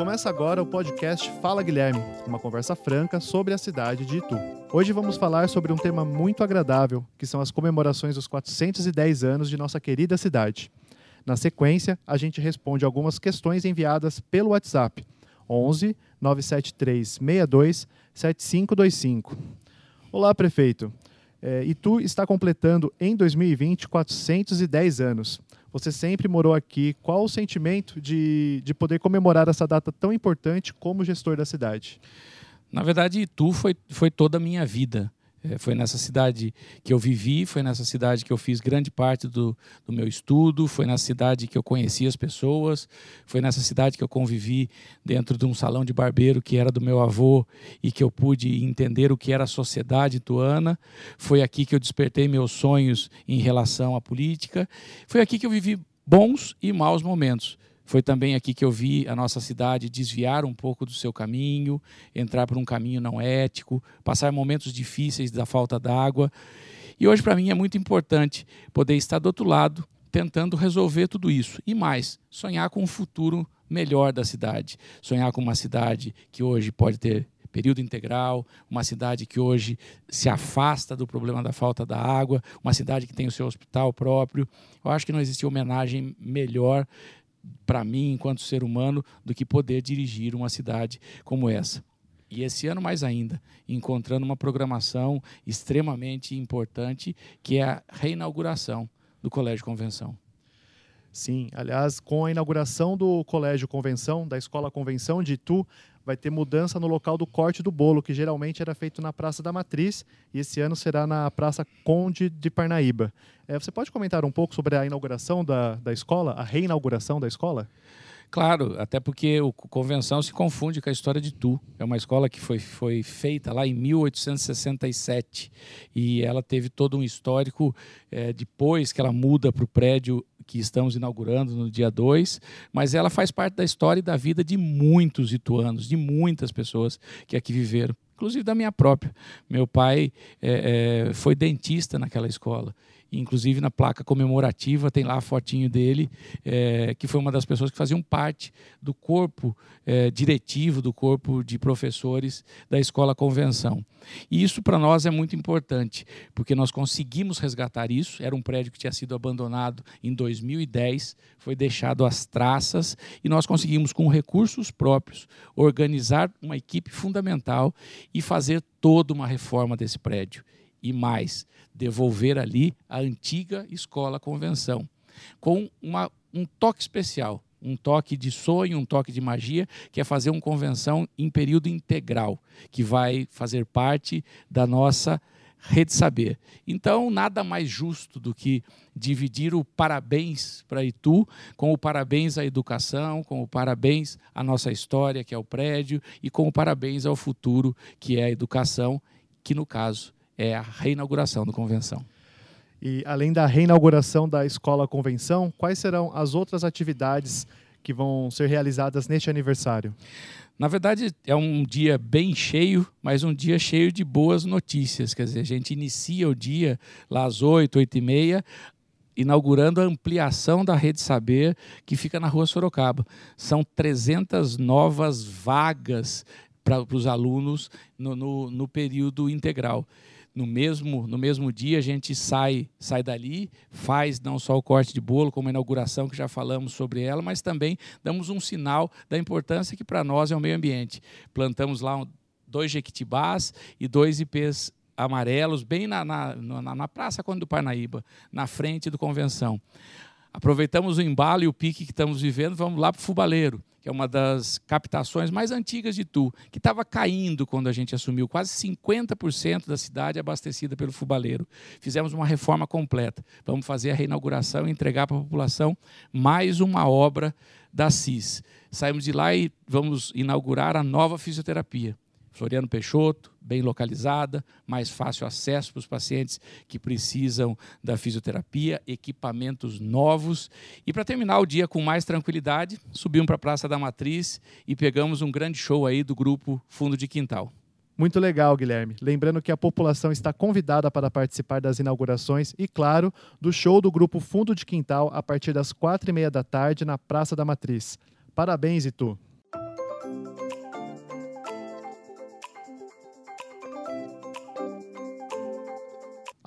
Começa 0.00 0.30
agora 0.30 0.62
o 0.62 0.66
podcast 0.66 1.30
Fala 1.42 1.62
Guilherme, 1.62 2.00
uma 2.26 2.38
conversa 2.38 2.74
franca 2.74 3.20
sobre 3.20 3.52
a 3.52 3.58
cidade 3.58 4.06
de 4.06 4.16
Itu. 4.16 4.34
Hoje 4.72 4.94
vamos 4.94 5.18
falar 5.18 5.46
sobre 5.46 5.74
um 5.74 5.76
tema 5.76 6.06
muito 6.06 6.42
agradável, 6.42 7.04
que 7.18 7.26
são 7.26 7.38
as 7.38 7.50
comemorações 7.50 8.14
dos 8.14 8.26
410 8.26 9.24
anos 9.24 9.50
de 9.50 9.58
nossa 9.58 9.78
querida 9.78 10.16
cidade. 10.16 10.72
Na 11.26 11.36
sequência, 11.36 11.98
a 12.06 12.16
gente 12.16 12.40
responde 12.40 12.82
algumas 12.82 13.18
questões 13.18 13.66
enviadas 13.66 14.20
pelo 14.20 14.50
WhatsApp 14.52 15.06
11 15.46 15.94
973 16.18 17.06
62 17.06 17.86
7525. 18.14 19.36
Olá, 20.10 20.34
prefeito. 20.34 20.90
É, 21.42 21.62
Itu 21.64 22.00
está 22.00 22.26
completando 22.26 22.90
em 22.98 23.14
2020 23.14 23.86
410 23.86 25.00
anos. 25.02 25.42
Você 25.72 25.92
sempre 25.92 26.28
morou 26.28 26.54
aqui. 26.54 26.96
Qual 27.02 27.24
o 27.24 27.28
sentimento 27.28 28.00
de, 28.00 28.60
de 28.64 28.74
poder 28.74 28.98
comemorar 28.98 29.48
essa 29.48 29.66
data 29.66 29.92
tão 29.92 30.12
importante 30.12 30.74
como 30.74 31.04
gestor 31.04 31.36
da 31.36 31.44
cidade? 31.44 32.00
Na 32.72 32.82
verdade, 32.82 33.20
Itu 33.20 33.52
foi, 33.52 33.76
foi 33.88 34.10
toda 34.10 34.38
a 34.38 34.40
minha 34.40 34.64
vida. 34.64 35.12
É, 35.42 35.56
foi 35.56 35.74
nessa 35.74 35.96
cidade 35.96 36.52
que 36.84 36.92
eu 36.92 36.98
vivi, 36.98 37.46
foi 37.46 37.62
nessa 37.62 37.84
cidade 37.84 38.24
que 38.24 38.32
eu 38.32 38.36
fiz 38.36 38.60
grande 38.60 38.90
parte 38.90 39.26
do, 39.26 39.56
do, 39.86 39.92
meu 39.92 40.06
estudo, 40.06 40.66
foi 40.66 40.84
nessa 40.84 41.04
cidade 41.04 41.46
que 41.46 41.56
eu 41.56 41.62
conheci 41.62 42.06
as 42.06 42.14
pessoas, 42.14 42.86
foi 43.24 43.40
nessa 43.40 43.60
cidade 43.60 43.96
que 43.96 44.04
eu 44.04 44.08
convivi 44.08 44.68
dentro 45.04 45.38
de 45.38 45.46
um 45.46 45.54
salão 45.54 45.82
de 45.82 45.94
barbeiro 45.94 46.42
que 46.42 46.58
era 46.58 46.70
do 46.70 46.80
meu 46.80 47.00
avô 47.00 47.46
e 47.82 47.90
que 47.90 48.04
eu 48.04 48.10
pude 48.10 48.62
entender 48.62 49.10
o 49.10 49.16
que 49.16 49.32
era 49.32 49.44
a 49.44 49.46
sociedade 49.46 50.18
ituana. 50.18 50.78
Foi 51.16 51.40
aqui 51.40 51.64
que 51.64 51.74
eu 51.74 51.80
despertei 51.80 52.28
meus 52.28 52.52
sonhos 52.52 53.10
em 53.26 53.38
relação 53.38 53.96
à 53.96 54.00
política. 54.00 54.68
Foi 55.06 55.22
aqui 55.22 55.38
que 55.38 55.46
eu 55.46 55.50
vivi 55.50 55.80
bons 56.06 56.54
e 56.60 56.70
maus 56.70 57.02
momentos. 57.02 57.56
Foi 57.90 58.02
também 58.02 58.36
aqui 58.36 58.54
que 58.54 58.64
eu 58.64 58.70
vi 58.70 59.08
a 59.08 59.16
nossa 59.16 59.40
cidade 59.40 59.90
desviar 59.90 60.44
um 60.44 60.54
pouco 60.54 60.86
do 60.86 60.92
seu 60.92 61.12
caminho, 61.12 61.82
entrar 62.14 62.46
por 62.46 62.56
um 62.56 62.64
caminho 62.64 63.00
não 63.00 63.20
ético, 63.20 63.82
passar 64.04 64.30
momentos 64.30 64.72
difíceis 64.72 65.32
da 65.32 65.44
falta 65.44 65.76
d'água. 65.76 66.30
E 67.00 67.08
hoje, 67.08 67.20
para 67.20 67.34
mim, 67.34 67.50
é 67.50 67.54
muito 67.54 67.76
importante 67.76 68.46
poder 68.72 68.94
estar 68.94 69.18
do 69.18 69.26
outro 69.26 69.44
lado, 69.44 69.84
tentando 70.08 70.56
resolver 70.56 71.08
tudo 71.08 71.28
isso. 71.32 71.60
E 71.66 71.74
mais, 71.74 72.20
sonhar 72.30 72.70
com 72.70 72.80
um 72.80 72.86
futuro 72.86 73.44
melhor 73.68 74.12
da 74.12 74.22
cidade. 74.22 74.78
Sonhar 75.02 75.32
com 75.32 75.40
uma 75.40 75.56
cidade 75.56 76.14
que 76.30 76.44
hoje 76.44 76.70
pode 76.70 76.96
ter 76.96 77.26
período 77.50 77.80
integral, 77.80 78.46
uma 78.70 78.84
cidade 78.84 79.26
que 79.26 79.40
hoje 79.40 79.76
se 80.08 80.28
afasta 80.28 80.96
do 80.96 81.06
problema 81.08 81.42
da 81.42 81.52
falta 81.52 81.84
da 81.84 81.98
água, 81.98 82.40
uma 82.62 82.72
cidade 82.72 83.06
que 83.06 83.12
tem 83.12 83.26
o 83.26 83.32
seu 83.32 83.46
hospital 83.46 83.92
próprio. 83.92 84.48
Eu 84.84 84.90
acho 84.90 85.04
que 85.04 85.12
não 85.12 85.20
existe 85.20 85.44
homenagem 85.44 86.14
melhor 86.18 86.86
para 87.66 87.84
mim, 87.84 88.12
enquanto 88.12 88.40
ser 88.40 88.62
humano, 88.64 89.04
do 89.24 89.34
que 89.34 89.44
poder 89.44 89.82
dirigir 89.82 90.34
uma 90.34 90.48
cidade 90.48 91.00
como 91.24 91.48
essa. 91.48 91.84
E 92.30 92.44
esse 92.44 92.68
ano 92.68 92.80
mais 92.80 93.02
ainda, 93.02 93.42
encontrando 93.68 94.24
uma 94.24 94.36
programação 94.36 95.20
extremamente 95.46 96.36
importante, 96.36 97.16
que 97.42 97.58
é 97.58 97.64
a 97.64 97.82
reinauguração 97.90 98.88
do 99.20 99.28
Colégio 99.28 99.64
Convenção. 99.64 100.16
Sim, 101.12 101.48
aliás, 101.52 101.98
com 101.98 102.24
a 102.24 102.30
inauguração 102.30 102.96
do 102.96 103.24
Colégio 103.24 103.66
Convenção, 103.66 104.28
da 104.28 104.38
Escola 104.38 104.70
Convenção 104.70 105.22
de 105.24 105.32
Itu, 105.32 105.66
vai 106.04 106.16
ter 106.16 106.30
mudança 106.30 106.80
no 106.80 106.86
local 106.86 107.16
do 107.16 107.26
corte 107.26 107.62
do 107.62 107.70
bolo, 107.70 108.02
que 108.02 108.14
geralmente 108.14 108.62
era 108.62 108.74
feito 108.74 109.00
na 109.00 109.12
Praça 109.12 109.42
da 109.42 109.52
Matriz, 109.52 110.04
e 110.32 110.40
esse 110.40 110.60
ano 110.60 110.74
será 110.74 111.06
na 111.06 111.30
Praça 111.30 111.66
Conde 111.84 112.28
de 112.28 112.50
Parnaíba. 112.50 113.12
É, 113.46 113.58
você 113.58 113.70
pode 113.70 113.90
comentar 113.90 114.24
um 114.24 114.30
pouco 114.30 114.54
sobre 114.54 114.76
a 114.76 114.86
inauguração 114.86 115.44
da, 115.44 115.74
da 115.76 115.92
escola, 115.92 116.32
a 116.32 116.42
reinauguração 116.42 117.20
da 117.20 117.28
escola? 117.28 117.68
Claro, 118.30 118.76
até 118.78 119.00
porque 119.00 119.40
o 119.40 119.52
convenção 119.52 120.22
se 120.22 120.32
confunde 120.32 120.80
com 120.80 120.88
a 120.88 120.92
história 120.92 121.20
de 121.20 121.32
Tu. 121.32 121.58
É 121.76 121.84
uma 121.84 121.96
escola 121.96 122.28
que 122.28 122.38
foi, 122.38 122.60
foi 122.60 123.02
feita 123.02 123.52
lá 123.52 123.66
em 123.66 123.74
1867 123.74 125.50
e 125.92 126.22
ela 126.22 126.40
teve 126.40 126.68
todo 126.68 126.96
um 126.96 127.02
histórico 127.02 127.74
é, 128.08 128.32
depois 128.32 128.92
que 128.92 129.00
ela 129.00 129.12
muda 129.12 129.52
para 129.52 129.64
o 129.64 129.68
prédio 129.68 130.24
que 130.50 130.58
estamos 130.58 130.96
inaugurando 130.96 131.54
no 131.54 131.70
dia 131.70 131.88
2, 131.92 132.40
mas 132.72 132.92
ela 132.92 133.08
faz 133.08 133.30
parte 133.30 133.54
da 133.54 133.62
história 133.62 134.00
e 134.00 134.02
da 134.02 134.16
vida 134.16 134.42
de 134.42 134.56
muitos 134.56 135.32
ituanos, 135.32 135.88
de 135.88 135.96
muitas 135.96 136.50
pessoas 136.50 136.98
que 137.24 137.36
aqui 137.36 137.52
viveram, 137.52 137.94
inclusive 138.16 138.42
da 138.42 138.52
minha 138.52 138.72
própria. 138.72 139.14
Meu 139.48 139.64
pai 139.64 140.12
é, 140.42 141.06
é, 141.08 141.14
foi 141.14 141.36
dentista 141.36 142.00
naquela 142.00 142.26
escola 142.26 142.74
Inclusive 143.12 143.60
na 143.60 143.70
placa 143.70 144.04
comemorativa 144.04 144.90
tem 144.90 145.04
lá 145.04 145.14
a 145.14 145.20
fotinho 145.20 145.68
dele, 145.68 146.10
é, 146.44 146.94
que 146.94 147.06
foi 147.06 147.20
uma 147.20 147.32
das 147.32 147.44
pessoas 147.44 147.70
que 147.70 147.76
faziam 147.76 148.00
parte 148.02 148.52
do 148.80 148.94
corpo 148.94 149.56
é, 149.84 150.10
diretivo, 150.10 150.80
do 150.80 150.92
corpo 150.92 151.42
de 151.42 151.58
professores 151.58 152.44
da 152.68 152.78
Escola 152.78 153.14
Convenção. 153.14 153.84
E 154.30 154.42
isso 154.42 154.62
para 154.62 154.78
nós 154.78 155.06
é 155.06 155.10
muito 155.10 155.34
importante, 155.34 156.06
porque 156.34 156.54
nós 156.54 156.70
conseguimos 156.70 157.38
resgatar 157.38 157.90
isso. 157.90 158.22
Era 158.22 158.34
um 158.34 158.42
prédio 158.42 158.72
que 158.72 158.78
tinha 158.78 158.92
sido 158.92 159.14
abandonado 159.14 159.82
em 160.02 160.14
2010, 160.14 161.16
foi 161.38 161.54
deixado 161.54 162.04
às 162.04 162.24
traças, 162.24 162.96
e 163.22 163.28
nós 163.28 163.46
conseguimos, 163.46 163.92
com 163.92 164.08
recursos 164.08 164.70
próprios, 164.70 165.26
organizar 165.54 166.30
uma 166.40 166.56
equipe 166.56 166.90
fundamental 166.90 167.74
e 168.12 168.22
fazer 168.22 168.62
toda 168.80 169.12
uma 169.12 169.26
reforma 169.26 169.76
desse 169.76 169.98
prédio 169.98 170.44
e 170.82 170.92
mais, 170.92 171.46
devolver 171.74 172.38
ali 172.38 172.74
a 172.88 172.98
antiga 172.98 173.66
escola 173.70 174.20
convenção, 174.20 174.88
com 175.40 175.70
uma, 175.82 176.10
um 176.32 176.44
toque 176.44 176.80
especial, 176.80 177.42
um 177.62 177.76
toque 177.76 178.16
de 178.16 178.30
sonho, 178.30 178.78
um 178.78 178.84
toque 178.84 179.12
de 179.12 179.20
magia, 179.20 179.68
que 179.92 180.00
é 180.00 180.04
fazer 180.04 180.30
uma 180.30 180.40
convenção 180.40 181.08
em 181.18 181.30
período 181.30 181.68
integral, 181.68 182.38
que 182.70 182.82
vai 182.82 183.26
fazer 183.30 183.66
parte 183.66 184.24
da 184.50 184.66
nossa 184.66 185.20
rede 185.62 185.92
saber. 185.92 186.38
Então, 186.66 187.10
nada 187.10 187.44
mais 187.44 187.68
justo 187.68 188.18
do 188.18 188.34
que 188.34 188.62
dividir 188.96 189.54
o 189.54 189.62
parabéns 189.62 190.64
para 190.66 190.82
Itu 190.82 191.28
com 191.56 191.72
o 191.72 191.78
parabéns 191.78 192.38
à 192.38 192.44
educação, 192.44 193.22
com 193.22 193.42
o 193.42 193.48
parabéns 193.48 194.18
à 194.34 194.42
nossa 194.42 194.72
história, 194.72 195.22
que 195.22 195.34
é 195.34 195.38
o 195.38 195.44
prédio, 195.44 196.02
e 196.22 196.30
com 196.30 196.48
o 196.48 196.52
parabéns 196.52 197.04
ao 197.04 197.14
futuro, 197.14 197.76
que 197.98 198.18
é 198.18 198.24
a 198.24 198.30
educação, 198.30 199.00
que 199.44 199.54
no 199.54 199.66
caso 199.66 200.14
é 200.40 200.54
a 200.54 200.62
reinauguração 200.62 201.44
da 201.44 201.52
convenção. 201.52 202.02
E 202.80 203.02
além 203.06 203.30
da 203.30 203.44
reinauguração 203.44 204.26
da 204.26 204.46
escola 204.46 204.88
convenção, 204.88 205.52
quais 205.58 205.78
serão 205.78 206.10
as 206.14 206.34
outras 206.34 206.64
atividades 206.64 207.46
que 207.82 207.92
vão 207.92 208.30
ser 208.30 208.48
realizadas 208.48 209.06
neste 209.06 209.28
aniversário? 209.28 209.94
Na 210.58 210.66
verdade, 210.66 211.14
é 211.26 211.36
um 211.36 211.62
dia 211.62 211.98
bem 211.98 212.34
cheio, 212.34 212.86
mas 213.02 213.22
um 213.22 213.34
dia 213.34 213.58
cheio 213.58 213.92
de 213.92 214.02
boas 214.02 214.46
notícias. 214.46 215.12
Quer 215.12 215.24
dizer, 215.24 215.40
a 215.40 215.44
gente 215.44 215.74
inicia 215.74 216.26
o 216.26 216.34
dia 216.34 216.80
lá 217.10 217.26
às 217.26 217.42
8, 217.42 217.78
8 217.78 217.98
e 217.98 218.00
meia, 218.00 218.44
inaugurando 219.14 219.78
a 219.78 219.84
ampliação 219.84 220.64
da 220.64 220.74
Rede 220.74 221.02
Saber, 221.02 221.54
que 221.84 221.96
fica 221.96 222.18
na 222.18 222.28
rua 222.28 222.46
Sorocaba. 222.46 223.06
São 223.36 223.62
300 223.76 224.56
novas 224.56 225.22
vagas 225.22 226.24
para 226.64 226.82
os 226.94 227.06
alunos 227.06 227.70
no, 227.98 228.16
no, 228.16 228.50
no 228.50 228.66
período 228.66 229.28
integral 229.28 229.86
no 230.34 230.46
mesmo, 230.46 231.06
no 231.06 231.18
mesmo 231.18 231.52
dia 231.52 231.78
a 231.78 231.80
gente 231.80 232.14
sai, 232.14 232.68
sai 232.78 233.02
dali, 233.02 233.50
faz 233.70 234.20
não 234.20 234.38
só 234.38 234.56
o 234.56 234.62
corte 234.62 234.94
de 234.94 235.00
bolo, 235.00 235.32
como 235.32 235.48
a 235.48 235.50
inauguração 235.50 236.08
que 236.08 236.16
já 236.16 236.28
falamos 236.28 236.72
sobre 236.72 237.02
ela, 237.02 237.20
mas 237.20 237.42
também 237.42 237.76
damos 238.02 238.28
um 238.28 238.38
sinal 238.38 238.90
da 239.08 239.18
importância 239.18 239.76
que 239.76 239.84
para 239.84 240.04
nós 240.04 240.30
é 240.30 240.36
o 240.36 240.40
meio 240.40 240.56
ambiente. 240.56 241.02
Plantamos 241.34 241.80
lá 241.80 242.06
dois 242.46 242.70
jequitibás 242.70 243.52
e 243.78 243.88
dois 243.88 244.20
ipês 244.20 244.72
amarelos, 244.96 245.62
bem 245.62 245.86
na, 245.86 246.04
na, 246.04 246.34
na, 246.36 246.74
na 246.74 246.88
Praça 246.88 247.22
Conde 247.22 247.40
do 247.40 247.46
Parnaíba, 247.46 248.04
na 248.30 248.46
frente 248.46 248.90
do 248.90 248.98
Convenção. 248.98 249.60
Aproveitamos 250.32 250.98
o 250.98 251.02
embalo 251.02 251.42
e 251.42 251.48
o 251.48 251.52
pique 251.52 251.84
que 251.84 251.90
estamos 251.90 252.20
vivendo, 252.20 252.54
vamos 252.54 252.80
lá 252.80 252.92
para 252.92 253.00
o 253.00 253.02
Fubaleiro 253.02 253.62
que 253.80 253.88
é 253.88 253.92
uma 253.92 254.06
das 254.06 254.58
captações 254.58 255.30
mais 255.30 255.50
antigas 255.50 255.94
de 255.94 256.04
Tu, 256.04 256.32
que 256.50 256.58
estava 256.58 256.84
caindo 256.84 257.46
quando 257.46 257.68
a 257.68 257.72
gente 257.72 257.94
assumiu. 257.94 258.28
Quase 258.28 258.50
50% 258.50 259.66
da 259.66 259.76
cidade 259.76 260.18
abastecida 260.18 260.76
pelo 260.76 260.92
fubaleiro. 260.92 261.46
Fizemos 261.80 262.12
uma 262.12 262.26
reforma 262.26 262.66
completa. 262.66 263.24
Vamos 263.44 263.66
fazer 263.66 263.90
a 263.90 263.94
reinauguração 263.94 264.68
e 264.68 264.70
entregar 264.70 265.06
para 265.06 265.16
a 265.16 265.20
população 265.20 265.76
mais 266.12 266.60
uma 266.60 266.88
obra 266.88 267.34
da 267.72 267.90
CIS. 267.90 268.42
Saímos 268.70 269.04
de 269.04 269.12
lá 269.12 269.34
e 269.34 269.50
vamos 269.66 270.12
inaugurar 270.14 270.76
a 270.76 270.82
nova 270.82 271.18
fisioterapia. 271.18 271.96
Floriano 272.32 272.68
Peixoto, 272.68 273.32
bem 273.40 273.62
localizada, 273.62 274.44
mais 274.66 274.88
fácil 274.88 275.26
acesso 275.26 275.72
para 275.72 275.80
os 275.80 275.86
pacientes 275.86 276.40
que 276.68 276.78
precisam 276.78 277.56
da 277.82 277.96
fisioterapia, 277.96 278.80
equipamentos 278.86 279.80
novos. 279.80 280.50
E 280.86 280.92
para 280.92 281.04
terminar 281.04 281.38
o 281.40 281.46
dia 281.46 281.66
com 281.66 281.82
mais 281.82 282.04
tranquilidade, 282.04 282.78
subimos 282.92 283.26
para 283.26 283.36
a 283.36 283.38
Praça 283.38 283.68
da 283.68 283.78
Matriz 283.78 284.40
e 284.66 284.76
pegamos 284.76 285.22
um 285.22 285.30
grande 285.30 285.58
show 285.58 285.86
aí 285.86 286.02
do 286.02 286.14
grupo 286.14 286.62
Fundo 286.68 286.96
de 286.96 287.08
Quintal. 287.08 287.52
Muito 288.00 288.18
legal, 288.18 288.56
Guilherme. 288.56 288.96
Lembrando 289.02 289.42
que 289.42 289.52
a 289.52 289.56
população 289.58 290.10
está 290.10 290.32
convidada 290.32 290.90
para 290.90 291.10
participar 291.10 291.60
das 291.60 291.78
inaugurações 291.78 292.54
e, 292.58 292.66
claro, 292.66 293.12
do 293.38 293.52
show 293.52 293.78
do 293.78 293.90
grupo 293.90 294.20
Fundo 294.20 294.54
de 294.54 294.64
Quintal 294.64 295.10
a 295.12 295.22
partir 295.22 295.52
das 295.52 295.70
quatro 295.70 296.08
e 296.08 296.12
meia 296.12 296.30
da 296.30 296.42
tarde 296.42 296.82
na 296.86 296.96
Praça 296.96 297.36
da 297.36 297.44
Matriz. 297.44 297.98
Parabéns, 298.34 298.86
Itu! 298.86 299.18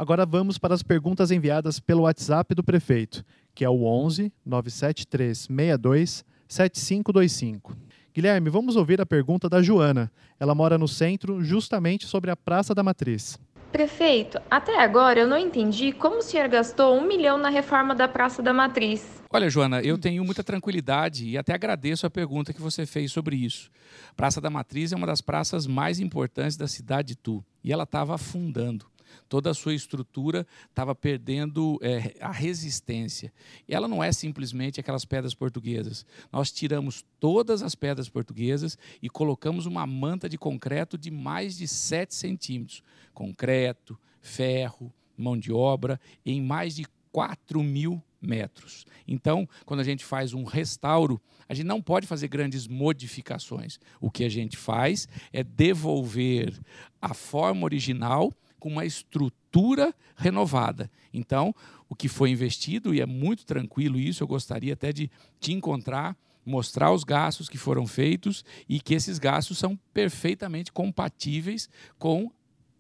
Agora 0.03 0.25
vamos 0.25 0.57
para 0.57 0.75
as 0.75 0.83
perguntas 0.83 1.31
enviadas 1.31 1.79
pelo 1.79 2.01
WhatsApp 2.01 2.53
do 2.53 2.61
prefeito, 2.61 3.23
que 3.55 3.63
é 3.63 3.69
o 3.69 3.85
11 3.85 4.33
973 4.45 5.47
62 5.47 6.25
7525. 6.45 7.73
Guilherme, 8.13 8.49
vamos 8.49 8.75
ouvir 8.75 8.99
a 8.99 9.05
pergunta 9.05 9.47
da 9.47 9.61
Joana. 9.61 10.11
Ela 10.37 10.53
mora 10.53 10.77
no 10.77 10.89
centro, 10.89 11.41
justamente 11.41 12.05
sobre 12.05 12.29
a 12.29 12.35
Praça 12.35 12.75
da 12.75 12.83
Matriz. 12.83 13.39
Prefeito, 13.71 14.41
até 14.51 14.83
agora 14.83 15.21
eu 15.21 15.27
não 15.27 15.37
entendi 15.37 15.93
como 15.93 16.17
o 16.17 16.21
senhor 16.21 16.49
gastou 16.49 16.97
um 16.97 17.07
milhão 17.07 17.37
na 17.37 17.47
reforma 17.47 17.95
da 17.95 18.05
Praça 18.05 18.43
da 18.43 18.51
Matriz. 18.51 19.23
Olha, 19.31 19.49
Joana, 19.49 19.81
eu 19.81 19.97
tenho 19.97 20.25
muita 20.25 20.43
tranquilidade 20.43 21.29
e 21.29 21.37
até 21.37 21.53
agradeço 21.53 22.05
a 22.05 22.09
pergunta 22.09 22.51
que 22.51 22.61
você 22.61 22.85
fez 22.85 23.09
sobre 23.09 23.37
isso. 23.37 23.71
Praça 24.17 24.41
da 24.41 24.49
Matriz 24.49 24.91
é 24.91 24.97
uma 24.97 25.07
das 25.07 25.21
praças 25.21 25.65
mais 25.65 25.97
importantes 26.01 26.57
da 26.57 26.67
cidade 26.67 27.07
de 27.07 27.15
Tu 27.15 27.41
e 27.63 27.71
ela 27.71 27.83
estava 27.83 28.13
afundando 28.13 28.85
toda 29.27 29.49
a 29.49 29.53
sua 29.53 29.73
estrutura 29.73 30.45
estava 30.69 30.93
perdendo 30.93 31.79
é, 31.81 32.15
a 32.19 32.31
resistência. 32.31 33.33
E 33.67 33.73
ela 33.73 33.87
não 33.87 34.03
é 34.03 34.11
simplesmente 34.11 34.79
aquelas 34.79 35.05
pedras 35.05 35.33
portuguesas. 35.33 36.05
Nós 36.31 36.51
tiramos 36.51 37.05
todas 37.19 37.61
as 37.61 37.75
pedras 37.75 38.09
portuguesas 38.09 38.77
e 39.01 39.09
colocamos 39.09 39.65
uma 39.65 39.85
manta 39.85 40.27
de 40.27 40.37
concreto 40.37 40.97
de 40.97 41.11
mais 41.11 41.57
de 41.57 41.67
7 41.67 42.13
centímetros. 42.13 42.83
Concreto, 43.13 43.99
ferro, 44.21 44.93
mão 45.17 45.37
de 45.37 45.51
obra, 45.51 45.99
em 46.25 46.41
mais 46.41 46.75
de 46.75 46.85
4 47.11 47.61
mil 47.61 48.01
metros. 48.19 48.85
Então, 49.07 49.47
quando 49.65 49.81
a 49.81 49.83
gente 49.83 50.03
faz 50.03 50.33
um 50.33 50.43
restauro, 50.43 51.21
a 51.47 51.53
gente 51.53 51.65
não 51.65 51.81
pode 51.81 52.07
fazer 52.07 52.27
grandes 52.27 52.67
modificações. 52.67 53.79
O 53.99 54.09
que 54.09 54.23
a 54.23 54.29
gente 54.29 54.57
faz 54.57 55.07
é 55.31 55.43
devolver 55.43 56.59
a 57.01 57.13
forma 57.13 57.65
original 57.65 58.33
com 58.63 58.69
uma 58.69 58.85
estrutura 58.85 59.93
renovada. 60.15 60.89
Então, 61.13 61.53
o 61.89 61.93
que 61.93 62.07
foi 62.07 62.29
investido, 62.29 62.95
e 62.95 63.01
é 63.01 63.05
muito 63.05 63.45
tranquilo 63.45 63.99
isso, 63.99 64.23
eu 64.23 64.27
gostaria 64.27 64.71
até 64.71 64.93
de 64.93 65.11
te 65.37 65.51
encontrar, 65.51 66.15
mostrar 66.45 66.93
os 66.93 67.03
gastos 67.03 67.49
que 67.49 67.57
foram 67.57 67.85
feitos 67.85 68.45
e 68.69 68.79
que 68.79 68.93
esses 68.93 69.19
gastos 69.19 69.57
são 69.57 69.77
perfeitamente 69.93 70.71
compatíveis 70.71 71.69
com 71.99 72.31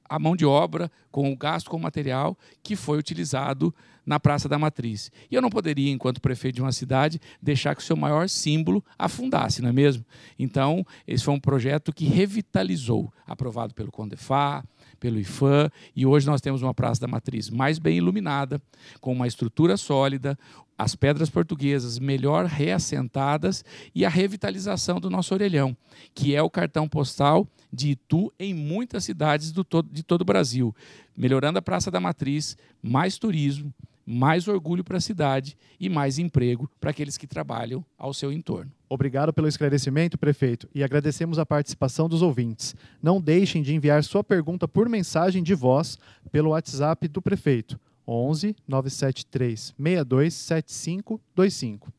a 0.07 0.17
mão 0.17 0.37
de 0.37 0.45
obra, 0.45 0.89
com 1.11 1.29
o 1.29 1.35
gasto 1.35 1.69
com 1.69 1.75
o 1.75 1.81
material 1.81 2.37
que 2.63 2.77
foi 2.77 2.97
utilizado 2.97 3.75
na 4.05 4.19
Praça 4.19 4.49
da 4.49 4.57
Matriz. 4.57 5.11
E 5.29 5.35
eu 5.35 5.41
não 5.41 5.49
poderia, 5.49 5.91
enquanto 5.91 6.21
prefeito 6.21 6.55
de 6.55 6.61
uma 6.61 6.71
cidade, 6.71 7.19
deixar 7.41 7.75
que 7.75 7.81
o 7.81 7.85
seu 7.85 7.95
maior 7.95 8.27
símbolo 8.29 8.83
afundasse, 8.97 9.61
não 9.61 9.69
é 9.69 9.73
mesmo? 9.73 10.05
Então, 10.37 10.85
esse 11.07 11.23
foi 11.23 11.33
um 11.33 11.39
projeto 11.39 11.93
que 11.93 12.05
revitalizou, 12.05 13.11
aprovado 13.25 13.73
pelo 13.73 13.91
Condefá, 13.91 14.63
pelo 14.99 15.19
IFAM, 15.19 15.69
e 15.95 16.05
hoje 16.05 16.25
nós 16.25 16.39
temos 16.39 16.61
uma 16.61 16.73
Praça 16.73 17.01
da 17.01 17.07
Matriz 17.07 17.49
mais 17.49 17.77
bem 17.77 17.97
iluminada, 17.97 18.61
com 19.01 19.11
uma 19.11 19.27
estrutura 19.27 19.75
sólida, 19.75 20.37
as 20.77 20.95
pedras 20.95 21.29
portuguesas 21.29 21.99
melhor 21.99 22.45
reassentadas 22.45 23.63
e 23.93 24.05
a 24.05 24.09
revitalização 24.09 24.99
do 24.99 25.09
nosso 25.09 25.33
orelhão, 25.33 25.75
que 26.13 26.35
é 26.35 26.41
o 26.41 26.49
cartão 26.49 26.87
postal 26.87 27.47
de 27.71 27.91
Itu 27.91 28.31
em 28.39 28.53
muitas 28.53 29.03
cidades 29.03 29.51
do 29.51 29.63
todo, 29.63 29.89
de 29.91 30.03
todo 30.03 30.21
o 30.21 30.25
Brasil, 30.25 30.75
melhorando 31.15 31.59
a 31.59 31.61
Praça 31.61 31.89
da 31.89 31.99
Matriz, 31.99 32.57
mais 32.81 33.17
turismo, 33.17 33.73
mais 34.05 34.47
orgulho 34.47 34.83
para 34.83 34.97
a 34.97 35.01
cidade 35.01 35.57
e 35.79 35.89
mais 35.89 36.19
emprego 36.19 36.69
para 36.79 36.91
aqueles 36.91 37.17
que 37.17 37.27
trabalham 37.27 37.83
ao 37.97 38.13
seu 38.13 38.31
entorno. 38.31 38.71
Obrigado 38.89 39.33
pelo 39.33 39.47
esclarecimento, 39.47 40.17
prefeito, 40.17 40.69
e 40.75 40.83
agradecemos 40.83 41.39
a 41.39 41.45
participação 41.45 42.07
dos 42.07 42.21
ouvintes. 42.21 42.75
Não 43.01 43.19
deixem 43.19 43.63
de 43.63 43.73
enviar 43.73 44.03
sua 44.03 44.23
pergunta 44.23 44.67
por 44.67 44.89
mensagem 44.89 45.41
de 45.41 45.55
voz 45.55 45.97
pelo 46.31 46.51
WhatsApp 46.51 47.07
do 47.07 47.21
prefeito 47.21 47.79
11 48.07 48.55
973 48.67 49.73
62 49.77 50.33
7525. 50.33 51.91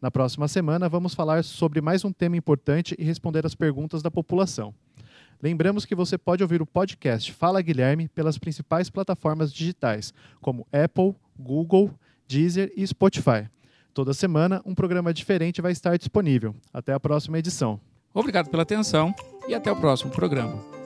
Na 0.00 0.10
próxima 0.10 0.46
semana 0.46 0.88
vamos 0.88 1.12
falar 1.12 1.42
sobre 1.42 1.80
mais 1.80 2.04
um 2.04 2.12
tema 2.12 2.36
importante 2.36 2.94
e 2.96 3.04
responder 3.04 3.44
as 3.44 3.54
perguntas 3.54 4.00
da 4.00 4.10
população. 4.10 4.72
Lembramos 5.40 5.84
que 5.84 5.94
você 5.94 6.18
pode 6.18 6.42
ouvir 6.42 6.60
o 6.60 6.66
podcast 6.66 7.32
Fala 7.32 7.62
Guilherme 7.62 8.08
pelas 8.08 8.38
principais 8.38 8.90
plataformas 8.90 9.52
digitais, 9.52 10.12
como 10.40 10.66
Apple, 10.72 11.14
Google, 11.38 11.90
Deezer 12.26 12.72
e 12.76 12.84
Spotify. 12.84 13.48
Toda 13.94 14.12
semana, 14.12 14.60
um 14.64 14.74
programa 14.74 15.14
diferente 15.14 15.62
vai 15.62 15.72
estar 15.72 15.96
disponível. 15.96 16.54
Até 16.72 16.92
a 16.92 17.00
próxima 17.00 17.38
edição. 17.38 17.80
Obrigado 18.12 18.50
pela 18.50 18.64
atenção 18.64 19.14
e 19.46 19.54
até 19.54 19.70
o 19.70 19.76
próximo 19.76 20.10
programa. 20.10 20.77